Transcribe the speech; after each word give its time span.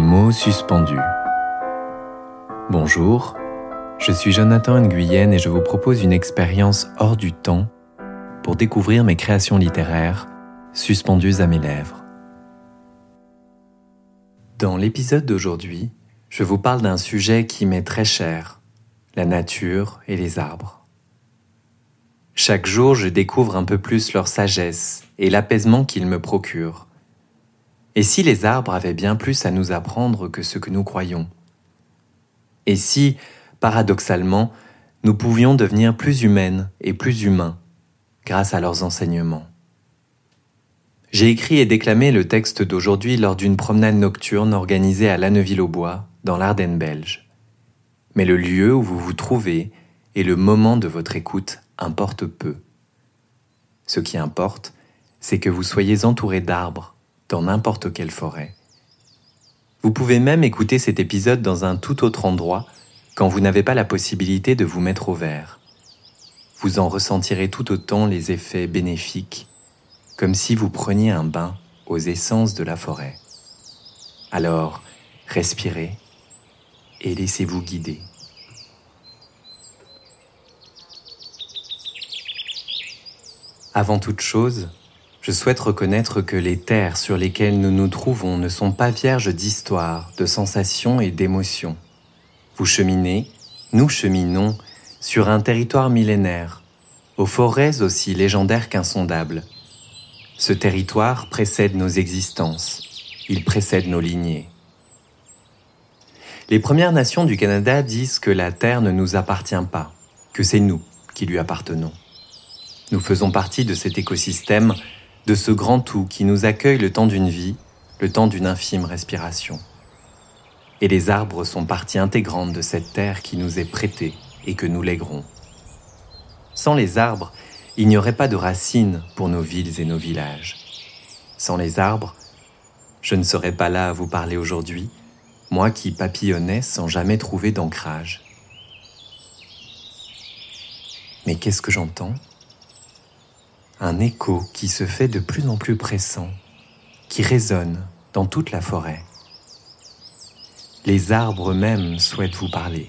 Mots 0.00 0.32
suspendus. 0.32 0.98
Bonjour, 2.70 3.36
je 3.98 4.12
suis 4.12 4.32
Jonathan 4.32 4.80
Nguyen 4.80 5.32
et 5.32 5.38
je 5.38 5.48
vous 5.48 5.60
propose 5.60 6.02
une 6.02 6.12
expérience 6.12 6.88
hors 6.98 7.16
du 7.16 7.32
temps 7.32 7.68
pour 8.42 8.56
découvrir 8.56 9.04
mes 9.04 9.16
créations 9.16 9.58
littéraires 9.58 10.28
suspendues 10.72 11.40
à 11.40 11.46
mes 11.46 11.58
lèvres. 11.58 12.04
Dans 14.58 14.76
l'épisode 14.76 15.26
d'aujourd'hui, 15.26 15.90
je 16.28 16.42
vous 16.42 16.58
parle 16.58 16.80
d'un 16.80 16.96
sujet 16.96 17.46
qui 17.46 17.66
m'est 17.66 17.82
très 17.82 18.04
cher, 18.04 18.60
la 19.14 19.26
nature 19.26 20.00
et 20.08 20.16
les 20.16 20.38
arbres. 20.38 20.86
Chaque 22.34 22.66
jour, 22.66 22.94
je 22.94 23.08
découvre 23.08 23.56
un 23.56 23.64
peu 23.64 23.78
plus 23.78 24.14
leur 24.14 24.28
sagesse 24.28 25.04
et 25.18 25.28
l'apaisement 25.28 25.84
qu'ils 25.84 26.06
me 26.06 26.20
procurent 26.20 26.86
et 27.94 28.02
si 28.02 28.22
les 28.22 28.44
arbres 28.44 28.72
avaient 28.72 28.94
bien 28.94 29.16
plus 29.16 29.44
à 29.44 29.50
nous 29.50 29.72
apprendre 29.72 30.28
que 30.28 30.42
ce 30.42 30.58
que 30.58 30.70
nous 30.70 30.84
croyons? 30.84 31.28
Et 32.66 32.76
si, 32.76 33.16
paradoxalement, 33.60 34.52
nous 35.04 35.14
pouvions 35.14 35.54
devenir 35.54 35.96
plus 35.96 36.22
humaines 36.22 36.70
et 36.80 36.94
plus 36.94 37.22
humains 37.22 37.58
grâce 38.24 38.54
à 38.54 38.60
leurs 38.60 38.82
enseignements? 38.82 39.46
J'ai 41.10 41.28
écrit 41.28 41.58
et 41.58 41.66
déclamé 41.66 42.10
le 42.10 42.26
texte 42.26 42.62
d'aujourd'hui 42.62 43.18
lors 43.18 43.36
d'une 43.36 43.58
promenade 43.58 43.96
nocturne 43.96 44.54
organisée 44.54 45.10
à 45.10 45.18
Lanneville-au-Bois, 45.18 46.08
dans 46.24 46.38
l'Ardenne 46.38 46.78
belge. 46.78 47.28
Mais 48.14 48.24
le 48.24 48.38
lieu 48.38 48.74
où 48.74 48.82
vous 48.82 48.98
vous 48.98 49.12
trouvez 49.12 49.72
et 50.14 50.22
le 50.22 50.36
moment 50.36 50.78
de 50.78 50.88
votre 50.88 51.16
écoute 51.16 51.60
importent 51.78 52.26
peu. 52.26 52.56
Ce 53.86 54.00
qui 54.00 54.16
importe, 54.16 54.72
c'est 55.20 55.38
que 55.38 55.50
vous 55.50 55.62
soyez 55.62 56.06
entouré 56.06 56.40
d'arbres 56.40 56.91
dans 57.32 57.40
n'importe 57.40 57.94
quelle 57.94 58.10
forêt. 58.10 58.54
Vous 59.80 59.90
pouvez 59.90 60.20
même 60.20 60.44
écouter 60.44 60.78
cet 60.78 61.00
épisode 61.00 61.40
dans 61.40 61.64
un 61.64 61.76
tout 61.76 62.04
autre 62.04 62.26
endroit 62.26 62.66
quand 63.14 63.26
vous 63.26 63.40
n'avez 63.40 63.62
pas 63.62 63.72
la 63.72 63.86
possibilité 63.86 64.54
de 64.54 64.66
vous 64.66 64.80
mettre 64.80 65.08
au 65.08 65.14
vert. 65.14 65.58
Vous 66.60 66.78
en 66.78 66.90
ressentirez 66.90 67.48
tout 67.48 67.72
autant 67.72 68.04
les 68.04 68.32
effets 68.32 68.66
bénéfiques, 68.66 69.46
comme 70.18 70.34
si 70.34 70.54
vous 70.54 70.68
preniez 70.68 71.10
un 71.10 71.24
bain 71.24 71.56
aux 71.86 71.96
essences 71.96 72.52
de 72.52 72.64
la 72.64 72.76
forêt. 72.76 73.16
Alors, 74.30 74.82
respirez 75.26 75.96
et 77.00 77.14
laissez-vous 77.14 77.62
guider. 77.62 78.02
Avant 83.72 83.98
toute 83.98 84.20
chose, 84.20 84.68
je 85.22 85.30
souhaite 85.30 85.60
reconnaître 85.60 86.20
que 86.20 86.36
les 86.36 86.58
terres 86.58 86.96
sur 86.96 87.16
lesquelles 87.16 87.60
nous 87.60 87.70
nous 87.70 87.86
trouvons 87.86 88.38
ne 88.38 88.48
sont 88.48 88.72
pas 88.72 88.90
vierges 88.90 89.32
d'histoire, 89.32 90.12
de 90.18 90.26
sensations 90.26 91.00
et 91.00 91.12
d'émotions. 91.12 91.76
Vous 92.56 92.66
cheminez, 92.66 93.30
nous 93.72 93.88
cheminons, 93.88 94.58
sur 95.00 95.28
un 95.28 95.40
territoire 95.40 95.90
millénaire, 95.90 96.62
aux 97.16 97.26
forêts 97.26 97.82
aussi 97.82 98.14
légendaires 98.14 98.68
qu'insondables. 98.68 99.44
Ce 100.38 100.52
territoire 100.52 101.28
précède 101.28 101.76
nos 101.76 101.88
existences, 101.88 102.82
il 103.28 103.44
précède 103.44 103.86
nos 103.86 104.00
lignées. 104.00 104.48
Les 106.48 106.58
Premières 106.58 106.92
Nations 106.92 107.24
du 107.24 107.36
Canada 107.36 107.82
disent 107.82 108.18
que 108.18 108.30
la 108.30 108.50
Terre 108.50 108.80
ne 108.80 108.90
nous 108.90 109.14
appartient 109.14 109.54
pas, 109.70 109.92
que 110.32 110.42
c'est 110.42 110.60
nous 110.60 110.82
qui 111.14 111.26
lui 111.26 111.38
appartenons. 111.38 111.92
Nous 112.90 113.00
faisons 113.00 113.30
partie 113.30 113.64
de 113.64 113.74
cet 113.74 113.98
écosystème 113.98 114.74
de 115.26 115.34
ce 115.34 115.50
grand 115.52 115.80
tout 115.80 116.04
qui 116.04 116.24
nous 116.24 116.44
accueille 116.44 116.78
le 116.78 116.92
temps 116.92 117.06
d'une 117.06 117.28
vie, 117.28 117.56
le 118.00 118.10
temps 118.10 118.26
d'une 118.26 118.46
infime 118.46 118.84
respiration. 118.84 119.60
Et 120.80 120.88
les 120.88 121.10
arbres 121.10 121.44
sont 121.44 121.64
partie 121.64 121.98
intégrante 121.98 122.52
de 122.52 122.62
cette 122.62 122.92
terre 122.92 123.22
qui 123.22 123.36
nous 123.36 123.58
est 123.58 123.70
prêtée 123.70 124.14
et 124.46 124.54
que 124.54 124.66
nous 124.66 124.82
léguerons. 124.82 125.24
Sans 126.54 126.74
les 126.74 126.98
arbres, 126.98 127.32
il 127.76 127.86
n'y 127.86 127.96
aurait 127.96 128.16
pas 128.16 128.28
de 128.28 128.36
racines 128.36 129.02
pour 129.14 129.28
nos 129.28 129.42
villes 129.42 129.80
et 129.80 129.84
nos 129.84 129.96
villages. 129.96 130.56
Sans 131.38 131.56
les 131.56 131.78
arbres, 131.78 132.14
je 133.00 133.14
ne 133.14 133.22
serais 133.22 133.52
pas 133.52 133.68
là 133.68 133.88
à 133.88 133.92
vous 133.92 134.08
parler 134.08 134.36
aujourd'hui, 134.36 134.90
moi 135.50 135.70
qui 135.70 135.92
papillonnais 135.92 136.62
sans 136.62 136.88
jamais 136.88 137.18
trouver 137.18 137.52
d'ancrage. 137.52 138.22
Mais 141.26 141.36
qu'est-ce 141.36 141.62
que 141.62 141.70
j'entends? 141.70 142.14
Un 143.82 143.98
écho 143.98 144.44
qui 144.54 144.68
se 144.68 144.86
fait 144.86 145.08
de 145.08 145.18
plus 145.18 145.48
en 145.48 145.56
plus 145.56 145.76
pressant, 145.76 146.30
qui 147.08 147.22
résonne 147.22 147.84
dans 148.12 148.26
toute 148.26 148.52
la 148.52 148.60
forêt. 148.60 149.02
Les 150.86 151.10
arbres 151.10 151.50
eux-mêmes 151.50 151.98
souhaitent 151.98 152.36
vous 152.36 152.48
parler. 152.48 152.88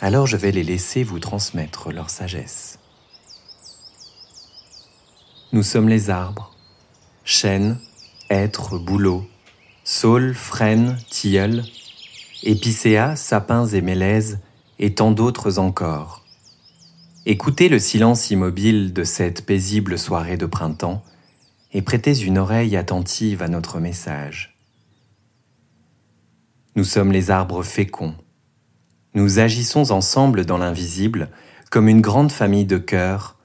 Alors 0.00 0.26
je 0.26 0.36
vais 0.36 0.50
les 0.50 0.64
laisser 0.64 1.04
vous 1.04 1.20
transmettre 1.20 1.92
leur 1.92 2.10
sagesse. 2.10 2.80
Nous 5.52 5.62
sommes 5.62 5.88
les 5.88 6.10
arbres, 6.10 6.52
chênes, 7.24 7.78
hêtres, 8.28 8.76
bouleaux, 8.76 9.24
saules, 9.84 10.34
frênes, 10.34 10.98
tilleuls, 11.10 11.62
épicéas, 12.42 13.14
sapins 13.14 13.66
et 13.66 13.82
mélèzes, 13.82 14.40
et 14.80 14.94
tant 14.94 15.12
d'autres 15.12 15.60
encore. 15.60 16.24
Écoutez 17.32 17.68
le 17.68 17.78
silence 17.78 18.32
immobile 18.32 18.92
de 18.92 19.04
cette 19.04 19.46
paisible 19.46 19.96
soirée 20.00 20.36
de 20.36 20.46
printemps 20.46 21.04
et 21.72 21.80
prêtez 21.80 22.18
une 22.22 22.38
oreille 22.38 22.76
attentive 22.76 23.40
à 23.40 23.46
notre 23.46 23.78
message. 23.78 24.58
Nous 26.74 26.82
sommes 26.82 27.12
les 27.12 27.30
arbres 27.30 27.62
féconds. 27.62 28.16
Nous 29.14 29.38
agissons 29.38 29.92
ensemble 29.92 30.44
dans 30.44 30.58
l'invisible 30.58 31.30
comme 31.70 31.86
une 31.86 32.00
grande 32.00 32.32
famille 32.32 32.64
de 32.64 32.78
cœurs 32.78 33.38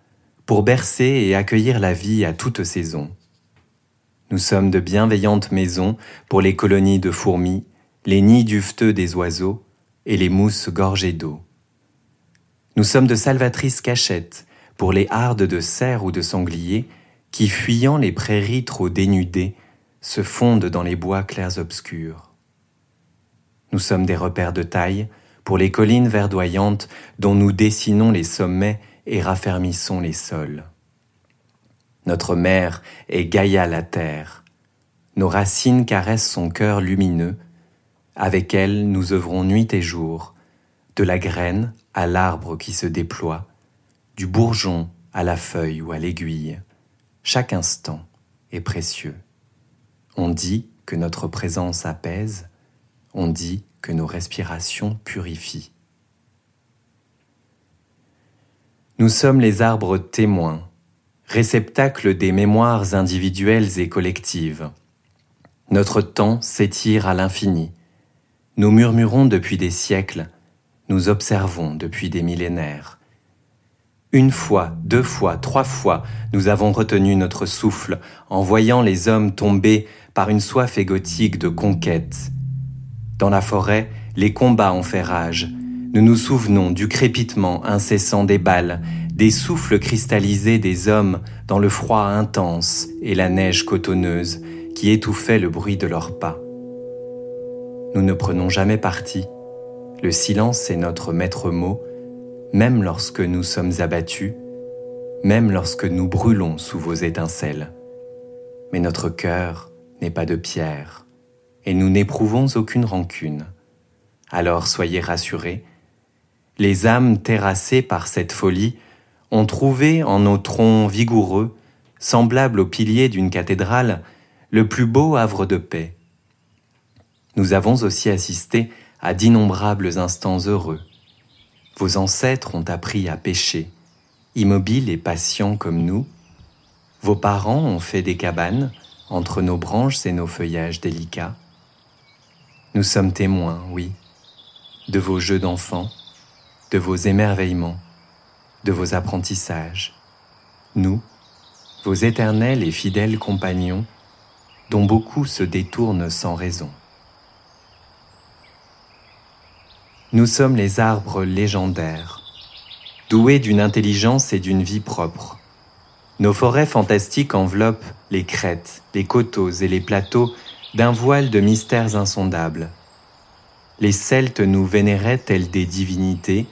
pour 0.47 0.63
bercer 0.63 1.06
et 1.06 1.35
accueillir 1.35 1.79
la 1.79 1.94
vie 1.94 2.25
à 2.25 2.34
toutes 2.34 2.63
saisons. 2.63 3.12
Nous 4.31 4.40
sommes 4.40 4.72
de 4.72 4.79
bienveillantes 4.79 5.52
maisons 5.52 5.96
pour 6.28 6.41
les 6.41 6.56
colonies 6.56 6.97
de 6.97 7.12
fourmis, 7.12 7.67
les 8.07 8.22
nids 8.22 8.46
duveteux 8.46 8.94
des 8.94 9.13
oiseaux 9.13 9.63
et 10.07 10.17
les 10.17 10.29
mousses 10.29 10.69
gorgées 10.69 11.13
d'eau. 11.13 11.44
Nous 12.75 12.83
sommes 12.83 13.07
de 13.07 13.15
salvatrices 13.15 13.79
cachettes 13.79 14.45
pour 14.75 14.91
les 14.91 15.07
hardes 15.09 15.43
de 15.43 15.59
cerfs 15.61 16.03
ou 16.03 16.11
de 16.11 16.21
sangliers 16.21 16.89
qui, 17.31 17.47
fuyant 17.47 17.97
les 17.97 18.11
prairies 18.11 18.65
trop 18.65 18.89
dénudées, 18.89 19.55
se 20.01 20.23
fondent 20.23 20.65
dans 20.65 20.83
les 20.83 20.97
bois 20.97 21.23
clairs 21.23 21.57
obscurs. 21.57 22.31
Nous 23.71 23.79
sommes 23.79 24.05
des 24.05 24.15
repères 24.15 24.53
de 24.53 24.63
taille 24.63 25.07
pour 25.43 25.57
les 25.57 25.71
collines 25.71 26.07
verdoyantes 26.07 26.89
dont 27.17 27.33
nous 27.33 27.51
dessinons 27.51 28.11
les 28.11 28.23
sommets 28.23 28.79
et 29.05 29.21
raffermissons 29.21 30.01
les 30.01 30.13
sols. 30.13 30.65
Notre 32.05 32.35
mère 32.35 32.83
est 33.09 33.25
Gaïa 33.25 33.67
la 33.67 33.83
terre. 33.83 34.43
Nos 35.15 35.29
racines 35.29 35.85
caressent 35.85 36.29
son 36.29 36.49
cœur 36.49 36.81
lumineux. 36.81 37.37
Avec 38.15 38.53
elle, 38.53 38.91
nous 38.91 39.13
œuvrons 39.13 39.43
nuit 39.43 39.67
et 39.71 39.81
jour, 39.81 40.34
de 40.95 41.03
la 41.03 41.19
graine 41.19 41.73
à 41.94 42.07
l'arbre 42.07 42.57
qui 42.57 42.72
se 42.73 42.85
déploie, 42.85 43.47
du 44.16 44.28
bourgeon 44.28 44.89
à 45.13 45.23
la 45.23 45.38
feuille 45.38 45.81
ou 45.81 45.91
à 45.91 46.00
l'aiguille. 46.00 46.59
Chaque 47.23 47.53
instant 47.53 48.06
est 48.51 48.61
précieux. 48.61 49.16
On 50.16 50.29
dit 50.29 50.69
que 50.85 50.95
notre 50.95 51.28
présence 51.28 51.85
apaise, 51.85 52.47
on 53.13 53.28
dit 53.28 53.63
que 53.81 53.91
nos 53.91 54.05
respirations 54.05 55.00
purifient. 55.03 55.72
Nous 58.97 59.09
sommes 59.09 59.41
les 59.41 59.61
arbres 59.61 59.97
témoins, 59.97 60.69
réceptacles 61.25 62.16
des 62.16 62.31
mémoires 62.31 62.93
individuelles 62.93 63.79
et 63.79 63.90
collectives. 63.90 64.69
Notre 65.69 66.02
temps 66.02 66.40
s'étire 66.41 67.08
à 67.08 67.14
l'infini. 67.14 67.72
Nous 68.55 68.72
murmurons 68.72 69.25
depuis 69.25 69.58
des 69.58 69.72
siècles 69.72 70.29
nous 70.90 71.09
observons 71.09 71.76
depuis 71.76 72.09
des 72.09 72.22
millénaires. 72.22 72.99
Une 74.11 74.32
fois, 74.32 74.72
deux 74.84 75.03
fois, 75.03 75.37
trois 75.37 75.64
fois, 75.64 76.03
nous 76.32 76.47
avons 76.47 76.72
retenu 76.72 77.16
notre 77.16 77.46
souffle 77.46 77.99
en 78.29 78.41
voyant 78.41 78.82
les 78.82 79.08
hommes 79.08 79.34
tomber 79.34 79.87
par 80.14 80.29
une 80.29 80.40
soif 80.40 80.78
égotique 80.78 81.37
de 81.37 81.49
conquête. 81.49 82.32
Dans 83.17 83.29
la 83.29 83.41
forêt, 83.41 83.90
les 84.16 84.34
combats 84.34 84.73
ont 84.73 84.84
fait 84.84 85.02
rage. 85.02 85.49
Nous 85.93 86.02
nous 86.02 86.16
souvenons 86.16 86.72
du 86.72 86.88
crépitement 86.88 87.66
incessant 87.66 88.23
des 88.23 88.38
balles, 88.38 88.81
des 89.11 89.31
souffles 89.31 89.79
cristallisés 89.79 90.59
des 90.59 90.88
hommes 90.88 91.20
dans 91.47 91.59
le 91.59 91.70
froid 91.70 92.03
intense 92.03 92.88
et 93.02 93.16
la 93.16 93.29
neige 93.29 93.66
cotonneuse 93.66 94.41
qui 94.76 94.91
étouffaient 94.91 95.40
le 95.40 95.49
bruit 95.49 95.78
de 95.78 95.88
leurs 95.88 96.20
pas. 96.20 96.38
Nous 97.96 98.02
ne 98.02 98.14
prenons 98.14 98.49
jamais 98.49 98.78
parti, 98.78 99.26
le 100.01 100.11
silence 100.11 100.69
est 100.69 100.75
notre 100.75 101.13
maître 101.13 101.51
mot, 101.51 101.81
même 102.53 102.83
lorsque 102.83 103.21
nous 103.21 103.43
sommes 103.43 103.71
abattus, 103.79 104.33
même 105.23 105.51
lorsque 105.51 105.85
nous 105.85 106.07
brûlons 106.07 106.57
sous 106.57 106.79
vos 106.79 106.93
étincelles. 106.93 107.71
Mais 108.71 108.79
notre 108.79 109.09
cœur 109.09 109.71
n'est 110.01 110.11
pas 110.11 110.25
de 110.25 110.35
pierre, 110.35 111.05
et 111.65 111.73
nous 111.73 111.89
n'éprouvons 111.89 112.47
aucune 112.55 112.85
rancune. 112.85 113.45
Alors 114.29 114.67
soyez 114.67 114.99
rassurés, 114.99 115.63
les 116.57 116.87
âmes 116.87 117.21
terrassées 117.21 117.81
par 117.81 118.07
cette 118.07 118.31
folie 118.31 118.77
ont 119.31 119.45
trouvé 119.45 120.03
en 120.03 120.19
nos 120.19 120.37
troncs 120.37 120.89
vigoureux, 120.89 121.55
semblables 121.99 122.59
aux 122.59 122.65
piliers 122.65 123.09
d'une 123.09 123.29
cathédrale, 123.29 124.01
le 124.51 124.67
plus 124.67 124.85
beau 124.85 125.15
havre 125.15 125.45
de 125.45 125.57
paix. 125.57 125.95
Nous 127.35 127.53
avons 127.53 127.75
aussi 127.83 128.09
assisté 128.09 128.69
à 129.05 129.13
d'innombrables 129.13 129.99
instants 129.99 130.40
heureux. 130.47 130.81
Vos 131.78 131.97
ancêtres 131.97 132.55
ont 132.55 132.63
appris 132.63 133.07
à 133.07 133.17
pêcher, 133.17 133.69
immobiles 134.34 134.90
et 134.90 134.97
patients 134.97 135.57
comme 135.57 135.85
nous. 135.85 136.07
Vos 137.03 137.16
parents 137.16 137.61
ont 137.61 137.79
fait 137.79 138.02
des 138.02 138.17
cabanes 138.17 138.72
entre 139.11 139.43
nos 139.43 139.57
branches 139.57 140.07
et 140.07 140.11
nos 140.11 140.25
feuillages 140.25 140.81
délicats. 140.81 141.35
Nous 142.73 142.81
sommes 142.81 143.13
témoins, 143.13 143.61
oui, 143.69 143.91
de 144.87 144.97
vos 144.97 145.19
jeux 145.19 145.37
d'enfants, 145.37 145.91
de 146.72 146.79
vos 146.79 146.96
émerveillements, 146.96 147.78
de 148.63 148.72
vos 148.72 148.96
apprentissages. 148.96 149.93
Nous, 150.73 150.99
vos 151.84 151.93
éternels 151.93 152.63
et 152.63 152.72
fidèles 152.72 153.19
compagnons, 153.19 153.85
dont 154.72 154.85
beaucoup 154.85 155.25
se 155.25 155.43
détournent 155.43 156.09
sans 156.09 156.34
raison. 156.34 156.72
Nous 160.16 160.28
sommes 160.28 160.56
les 160.56 160.79
arbres 160.79 161.26
légendaires, 161.26 162.22
doués 163.09 163.40
d'une 163.40 163.59
intelligence 163.59 164.32
et 164.32 164.40
d'une 164.40 164.64
vie 164.64 164.79
propre. 164.79 165.38
Nos 166.22 166.32
forêts 166.32 166.66
fantastiques 166.66 167.35
enveloppent 167.35 167.84
les 168.12 168.23
crêtes, 168.23 168.82
les 168.94 169.03
coteaux 169.03 169.52
et 169.52 169.67
les 169.67 169.82
plateaux 169.82 170.32
d'un 170.73 170.94
voile 170.94 171.32
de 171.32 171.41
mystères 171.41 171.97
insondables. 171.97 172.70
Les 173.82 173.91
Celtes 173.91 174.40
nous 174.40 174.66
vénéraient 174.66 175.17
tels 175.17 175.50
des 175.50 175.66
divinités, 175.66 176.46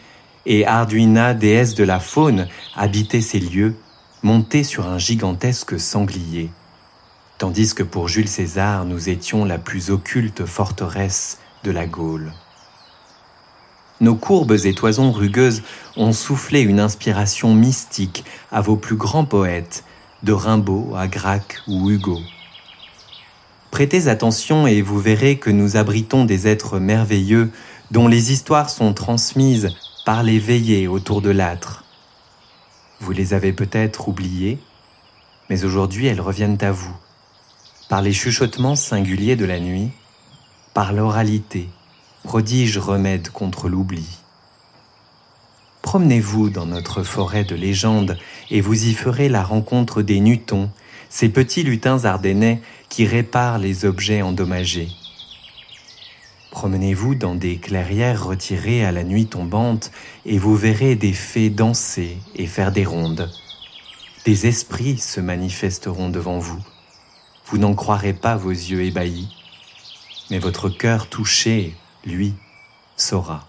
et 0.45 0.68
Arduina, 0.68 1.33
déesse 1.33 1.74
de 1.74 1.86
la 1.86 2.01
faune, 2.01 2.50
habitait 2.75 3.21
ces 3.21 3.39
lieux, 3.39 3.77
montée 4.24 4.65
sur 4.65 4.89
un 4.89 4.98
gigantesque 4.98 5.80
sanglier, 5.80 6.50
tandis 7.38 7.74
que 7.74 7.83
pour 7.83 8.10
Jules 8.10 8.27
César 8.27 8.83
nous 8.83 9.07
étions 9.07 9.45
la 9.45 9.57
plus 9.57 9.89
occulte 9.89 10.45
forteresse 10.45 11.39
de 11.63 11.71
la 11.71 11.86
Gaule. 11.86 12.33
Nos 14.01 14.15
courbes 14.15 14.57
et 14.65 14.73
toisons 14.73 15.11
rugueuses 15.11 15.61
ont 15.95 16.13
soufflé 16.13 16.61
une 16.61 16.79
inspiration 16.79 17.53
mystique 17.53 18.25
à 18.51 18.61
vos 18.61 18.75
plus 18.75 18.95
grands 18.95 19.25
poètes, 19.25 19.83
de 20.23 20.33
Rimbaud 20.33 20.95
à 20.95 21.07
Gracq 21.07 21.61
ou 21.67 21.91
Hugo. 21.91 22.19
Prêtez 23.71 24.07
attention 24.07 24.67
et 24.67 24.81
vous 24.81 24.99
verrez 24.99 25.37
que 25.37 25.49
nous 25.49 25.77
abritons 25.77 26.25
des 26.25 26.47
êtres 26.47 26.79
merveilleux 26.79 27.51
dont 27.91 28.07
les 28.07 28.31
histoires 28.31 28.69
sont 28.69 28.93
transmises 28.93 29.75
par 30.05 30.23
les 30.23 30.39
veillées 30.39 30.87
autour 30.87 31.21
de 31.21 31.29
l'âtre. 31.29 31.83
Vous 32.99 33.11
les 33.11 33.33
avez 33.33 33.51
peut-être 33.51 34.07
oubliées, 34.07 34.59
mais 35.49 35.65
aujourd'hui 35.65 36.07
elles 36.07 36.21
reviennent 36.21 36.57
à 36.61 36.71
vous, 36.71 36.95
par 37.89 38.01
les 38.01 38.13
chuchotements 38.13 38.75
singuliers 38.75 39.35
de 39.35 39.45
la 39.45 39.59
nuit, 39.59 39.89
par 40.73 40.93
l'oralité, 40.93 41.69
prodige 42.23 42.77
remède 42.77 43.29
contre 43.29 43.69
l'oubli. 43.69 44.05
Promenez-vous 45.81 46.49
dans 46.49 46.65
notre 46.65 47.03
forêt 47.03 47.43
de 47.43 47.55
légendes 47.55 48.17
et 48.49 48.61
vous 48.61 48.87
y 48.87 48.93
ferez 48.93 49.29
la 49.29 49.43
rencontre 49.43 50.01
des 50.01 50.19
nutons, 50.21 50.71
ces 51.09 51.29
petits 51.29 51.63
lutins 51.63 52.05
ardennais 52.05 52.61
qui 52.89 53.05
réparent 53.05 53.59
les 53.59 53.85
objets 53.85 54.21
endommagés. 54.21 54.87
Promenez-vous 56.51 57.15
dans 57.15 57.35
des 57.35 57.57
clairières 57.57 58.25
retirées 58.25 58.85
à 58.85 58.91
la 58.91 59.03
nuit 59.03 59.27
tombante 59.27 59.91
et 60.25 60.37
vous 60.37 60.55
verrez 60.55 60.95
des 60.95 61.13
fées 61.13 61.49
danser 61.49 62.17
et 62.35 62.47
faire 62.47 62.71
des 62.71 62.85
rondes. 62.85 63.29
Des 64.25 64.47
esprits 64.47 64.97
se 64.97 65.19
manifesteront 65.19 66.09
devant 66.09 66.39
vous. 66.39 66.63
Vous 67.47 67.57
n'en 67.57 67.73
croirez 67.73 68.13
pas 68.13 68.37
vos 68.37 68.51
yeux 68.51 68.83
ébahis, 68.83 69.35
mais 70.31 70.39
votre 70.39 70.69
cœur 70.69 71.09
touché 71.09 71.75
lui, 72.05 72.33
saura. 72.95 73.47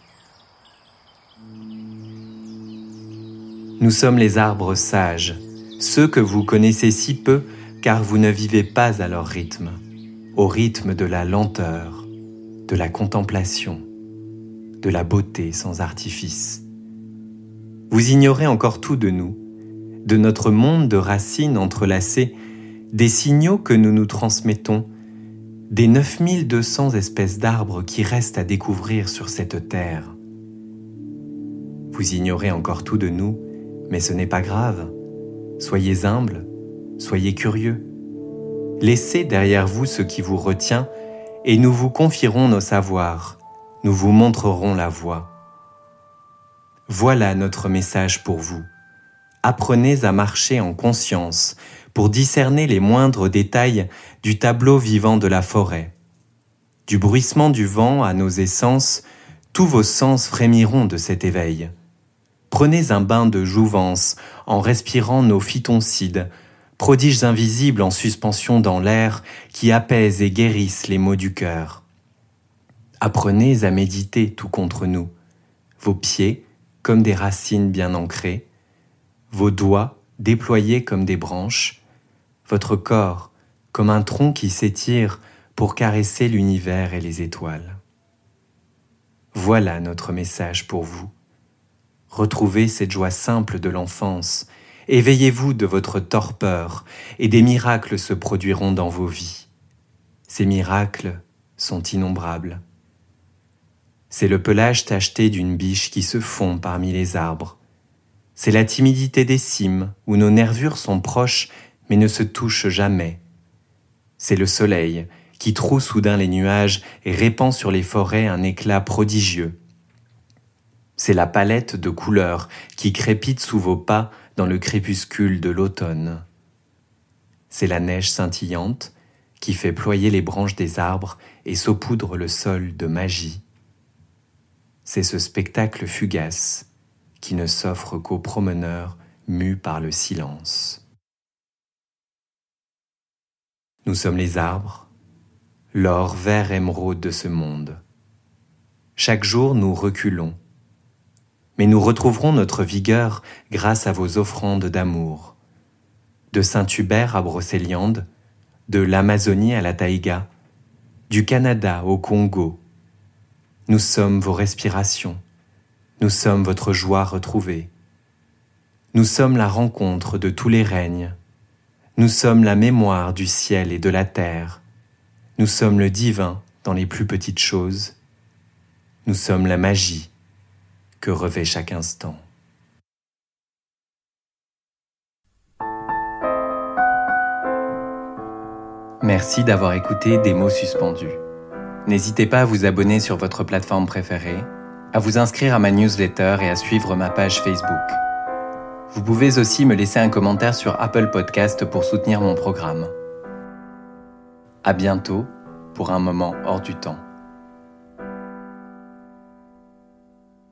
Nous 3.80 3.90
sommes 3.90 4.18
les 4.18 4.38
arbres 4.38 4.74
sages, 4.74 5.34
ceux 5.78 6.08
que 6.08 6.20
vous 6.20 6.44
connaissez 6.44 6.90
si 6.90 7.14
peu 7.14 7.42
car 7.82 8.02
vous 8.02 8.16
ne 8.16 8.30
vivez 8.30 8.64
pas 8.64 9.02
à 9.02 9.08
leur 9.08 9.26
rythme, 9.26 9.70
au 10.36 10.48
rythme 10.48 10.94
de 10.94 11.04
la 11.04 11.24
lenteur, 11.24 12.06
de 12.66 12.76
la 12.76 12.88
contemplation, 12.88 13.82
de 14.80 14.88
la 14.88 15.04
beauté 15.04 15.52
sans 15.52 15.82
artifice. 15.82 16.62
Vous 17.90 18.10
ignorez 18.10 18.46
encore 18.46 18.80
tout 18.80 18.96
de 18.96 19.10
nous, 19.10 19.36
de 20.06 20.16
notre 20.16 20.50
monde 20.50 20.88
de 20.88 20.96
racines 20.96 21.58
entrelacées, 21.58 22.34
des 22.92 23.08
signaux 23.08 23.58
que 23.58 23.74
nous 23.74 23.92
nous 23.92 24.06
transmettons 24.06 24.86
des 25.74 25.88
9200 25.88 26.90
espèces 26.90 27.40
d'arbres 27.40 27.82
qui 27.82 28.04
restent 28.04 28.38
à 28.38 28.44
découvrir 28.44 29.08
sur 29.08 29.28
cette 29.28 29.68
terre. 29.68 30.14
Vous 31.90 32.14
ignorez 32.14 32.52
encore 32.52 32.84
tout 32.84 32.96
de 32.96 33.08
nous, 33.08 33.40
mais 33.90 33.98
ce 33.98 34.12
n'est 34.12 34.28
pas 34.28 34.40
grave. 34.40 34.92
Soyez 35.58 36.04
humble, 36.04 36.46
soyez 36.98 37.34
curieux. 37.34 37.84
Laissez 38.80 39.24
derrière 39.24 39.66
vous 39.66 39.84
ce 39.84 40.02
qui 40.02 40.22
vous 40.22 40.36
retient 40.36 40.88
et 41.44 41.56
nous 41.56 41.72
vous 41.72 41.90
confierons 41.90 42.46
nos 42.46 42.60
savoirs, 42.60 43.40
nous 43.82 43.92
vous 43.92 44.12
montrerons 44.12 44.76
la 44.76 44.88
voie. 44.88 45.28
Voilà 46.86 47.34
notre 47.34 47.68
message 47.68 48.22
pour 48.22 48.38
vous. 48.38 48.62
Apprenez 49.46 50.06
à 50.06 50.12
marcher 50.12 50.58
en 50.60 50.72
conscience 50.72 51.56
pour 51.92 52.08
discerner 52.08 52.66
les 52.66 52.80
moindres 52.80 53.28
détails 53.28 53.90
du 54.22 54.38
tableau 54.38 54.78
vivant 54.78 55.18
de 55.18 55.26
la 55.26 55.42
forêt. 55.42 55.92
Du 56.86 56.96
bruissement 56.96 57.50
du 57.50 57.66
vent 57.66 58.02
à 58.02 58.14
nos 58.14 58.30
essences, 58.30 59.02
tous 59.52 59.66
vos 59.66 59.82
sens 59.82 60.28
frémiront 60.28 60.86
de 60.86 60.96
cet 60.96 61.24
éveil. 61.24 61.68
Prenez 62.48 62.90
un 62.90 63.02
bain 63.02 63.26
de 63.26 63.44
jouvence 63.44 64.16
en 64.46 64.62
respirant 64.62 65.22
nos 65.22 65.40
phytoncides, 65.40 66.30
prodiges 66.78 67.22
invisibles 67.22 67.82
en 67.82 67.90
suspension 67.90 68.60
dans 68.60 68.80
l'air 68.80 69.22
qui 69.52 69.72
apaisent 69.72 70.22
et 70.22 70.30
guérissent 70.30 70.88
les 70.88 70.96
maux 70.96 71.16
du 71.16 71.34
cœur. 71.34 71.82
Apprenez 72.98 73.64
à 73.64 73.70
méditer 73.70 74.32
tout 74.32 74.48
contre 74.48 74.86
nous, 74.86 75.10
vos 75.78 75.94
pieds 75.94 76.46
comme 76.80 77.02
des 77.02 77.14
racines 77.14 77.70
bien 77.70 77.92
ancrées, 77.92 78.46
vos 79.34 79.50
doigts 79.50 80.00
déployés 80.20 80.84
comme 80.84 81.04
des 81.04 81.16
branches, 81.16 81.82
votre 82.48 82.76
corps 82.76 83.32
comme 83.72 83.90
un 83.90 84.02
tronc 84.02 84.32
qui 84.32 84.48
s'étire 84.48 85.20
pour 85.56 85.74
caresser 85.74 86.28
l'univers 86.28 86.94
et 86.94 87.00
les 87.00 87.20
étoiles. 87.20 87.76
Voilà 89.34 89.80
notre 89.80 90.12
message 90.12 90.68
pour 90.68 90.84
vous. 90.84 91.10
Retrouvez 92.08 92.68
cette 92.68 92.92
joie 92.92 93.10
simple 93.10 93.58
de 93.58 93.68
l'enfance, 93.68 94.46
éveillez-vous 94.86 95.52
de 95.52 95.66
votre 95.66 95.98
torpeur, 95.98 96.84
et 97.18 97.26
des 97.26 97.42
miracles 97.42 97.98
se 97.98 98.14
produiront 98.14 98.70
dans 98.70 98.88
vos 98.88 99.08
vies. 99.08 99.48
Ces 100.28 100.46
miracles 100.46 101.20
sont 101.56 101.82
innombrables. 101.82 102.60
C'est 104.10 104.28
le 104.28 104.40
pelage 104.40 104.84
tacheté 104.84 105.28
d'une 105.28 105.56
biche 105.56 105.90
qui 105.90 106.02
se 106.02 106.20
fond 106.20 106.58
parmi 106.58 106.92
les 106.92 107.16
arbres. 107.16 107.58
C'est 108.34 108.50
la 108.50 108.64
timidité 108.64 109.24
des 109.24 109.38
cimes 109.38 109.92
où 110.06 110.16
nos 110.16 110.30
nervures 110.30 110.78
sont 110.78 111.00
proches 111.00 111.48
mais 111.88 111.96
ne 111.96 112.08
se 112.08 112.22
touche 112.22 112.68
jamais. 112.68 113.20
C'est 114.18 114.36
le 114.36 114.46
soleil 114.46 115.06
qui 115.38 115.54
troue 115.54 115.80
soudain 115.80 116.16
les 116.16 116.28
nuages 116.28 116.82
et 117.04 117.12
répand 117.12 117.52
sur 117.52 117.70
les 117.70 117.82
forêts 117.82 118.26
un 118.26 118.42
éclat 118.42 118.80
prodigieux. 118.80 119.60
C'est 120.96 121.12
la 121.12 121.26
palette 121.26 121.76
de 121.76 121.90
couleurs 121.90 122.48
qui 122.76 122.92
crépite 122.92 123.40
sous 123.40 123.58
vos 123.58 123.76
pas 123.76 124.10
dans 124.36 124.46
le 124.46 124.58
crépuscule 124.58 125.40
de 125.40 125.50
l'automne. 125.50 126.24
C'est 127.48 127.66
la 127.66 127.80
neige 127.80 128.10
scintillante 128.10 128.92
qui 129.40 129.54
fait 129.54 129.72
ployer 129.72 130.10
les 130.10 130.22
branches 130.22 130.56
des 130.56 130.78
arbres 130.78 131.18
et 131.44 131.54
saupoudre 131.54 132.16
le 132.16 132.28
sol 132.28 132.76
de 132.76 132.86
magie. 132.86 133.42
C'est 134.84 135.02
ce 135.02 135.18
spectacle 135.18 135.86
fugace 135.86 136.66
qui 137.24 137.34
ne 137.34 137.46
s'offre 137.46 137.96
qu'aux 137.96 138.18
promeneurs 138.18 138.98
mus 139.28 139.56
par 139.56 139.80
le 139.80 139.90
silence. 139.90 140.86
Nous 143.86 143.94
sommes 143.94 144.18
les 144.18 144.36
arbres, 144.36 144.90
l'or 145.72 146.14
vert 146.14 146.52
émeraude 146.52 147.00
de 147.00 147.10
ce 147.10 147.26
monde. 147.26 147.78
Chaque 148.94 149.24
jour 149.24 149.54
nous 149.54 149.72
reculons, 149.72 150.34
mais 151.56 151.66
nous 151.66 151.80
retrouverons 151.80 152.34
notre 152.34 152.62
vigueur 152.62 153.22
grâce 153.50 153.86
à 153.86 153.92
vos 153.92 154.18
offrandes 154.18 154.66
d'amour. 154.66 155.34
De 156.34 156.42
Saint-Hubert 156.42 157.16
à 157.16 157.22
Brocéliande, 157.22 158.06
de 158.68 158.80
l'Amazonie 158.80 159.54
à 159.54 159.62
la 159.62 159.72
taïga, 159.72 160.28
du 161.08 161.24
Canada 161.24 161.84
au 161.86 161.96
Congo. 161.96 162.60
Nous 163.68 163.78
sommes 163.78 164.20
vos 164.20 164.34
respirations, 164.34 165.16
nous 166.00 166.10
sommes 166.10 166.44
votre 166.44 166.72
joie 166.72 167.04
retrouvée. 167.04 167.68
Nous 168.94 169.04
sommes 169.04 169.36
la 169.36 169.48
rencontre 169.48 170.18
de 170.18 170.30
tous 170.30 170.48
les 170.48 170.62
règnes, 170.62 171.14
nous 171.96 172.08
sommes 172.08 172.44
la 172.44 172.54
mémoire 172.54 173.12
du 173.12 173.26
ciel 173.26 173.72
et 173.72 173.78
de 173.78 173.90
la 173.90 174.04
terre, 174.04 174.62
nous 175.38 175.46
sommes 175.46 175.78
le 175.78 175.90
divin 175.90 176.42
dans 176.62 176.72
les 176.72 176.86
plus 176.86 177.06
petites 177.06 177.40
choses, 177.40 177.96
nous 179.06 179.14
sommes 179.14 179.46
la 179.46 179.56
magie 179.56 180.10
que 181.00 181.10
revêt 181.10 181.44
chaque 181.44 181.72
instant. 181.72 182.16
Merci 189.02 189.44
d'avoir 189.44 189.74
écouté 189.74 190.16
Des 190.18 190.32
mots 190.32 190.48
suspendus. 190.48 191.18
N'hésitez 191.86 192.24
pas 192.24 192.40
à 192.40 192.44
vous 192.46 192.64
abonner 192.64 193.00
sur 193.00 193.18
votre 193.18 193.44
plateforme 193.44 193.84
préférée, 193.84 194.42
à 194.94 195.00
vous 195.00 195.18
inscrire 195.18 195.54
à 195.54 195.58
ma 195.58 195.72
newsletter 195.72 196.36
et 196.40 196.48
à 196.48 196.54
suivre 196.54 196.94
ma 196.94 197.10
page 197.10 197.40
Facebook. 197.40 197.90
Vous 198.90 199.02
pouvez 199.02 199.38
aussi 199.38 199.66
me 199.66 199.74
laisser 199.74 199.98
un 199.98 200.08
commentaire 200.08 200.54
sur 200.54 200.80
Apple 200.80 201.10
Podcast 201.10 201.64
pour 201.64 201.82
soutenir 201.82 202.20
mon 202.20 202.36
programme. 202.36 202.86
À 204.62 204.72
bientôt 204.72 205.26
pour 205.74 205.90
un 205.90 205.98
moment 205.98 206.36
hors 206.46 206.60
du 206.60 206.76
temps. 206.76 206.96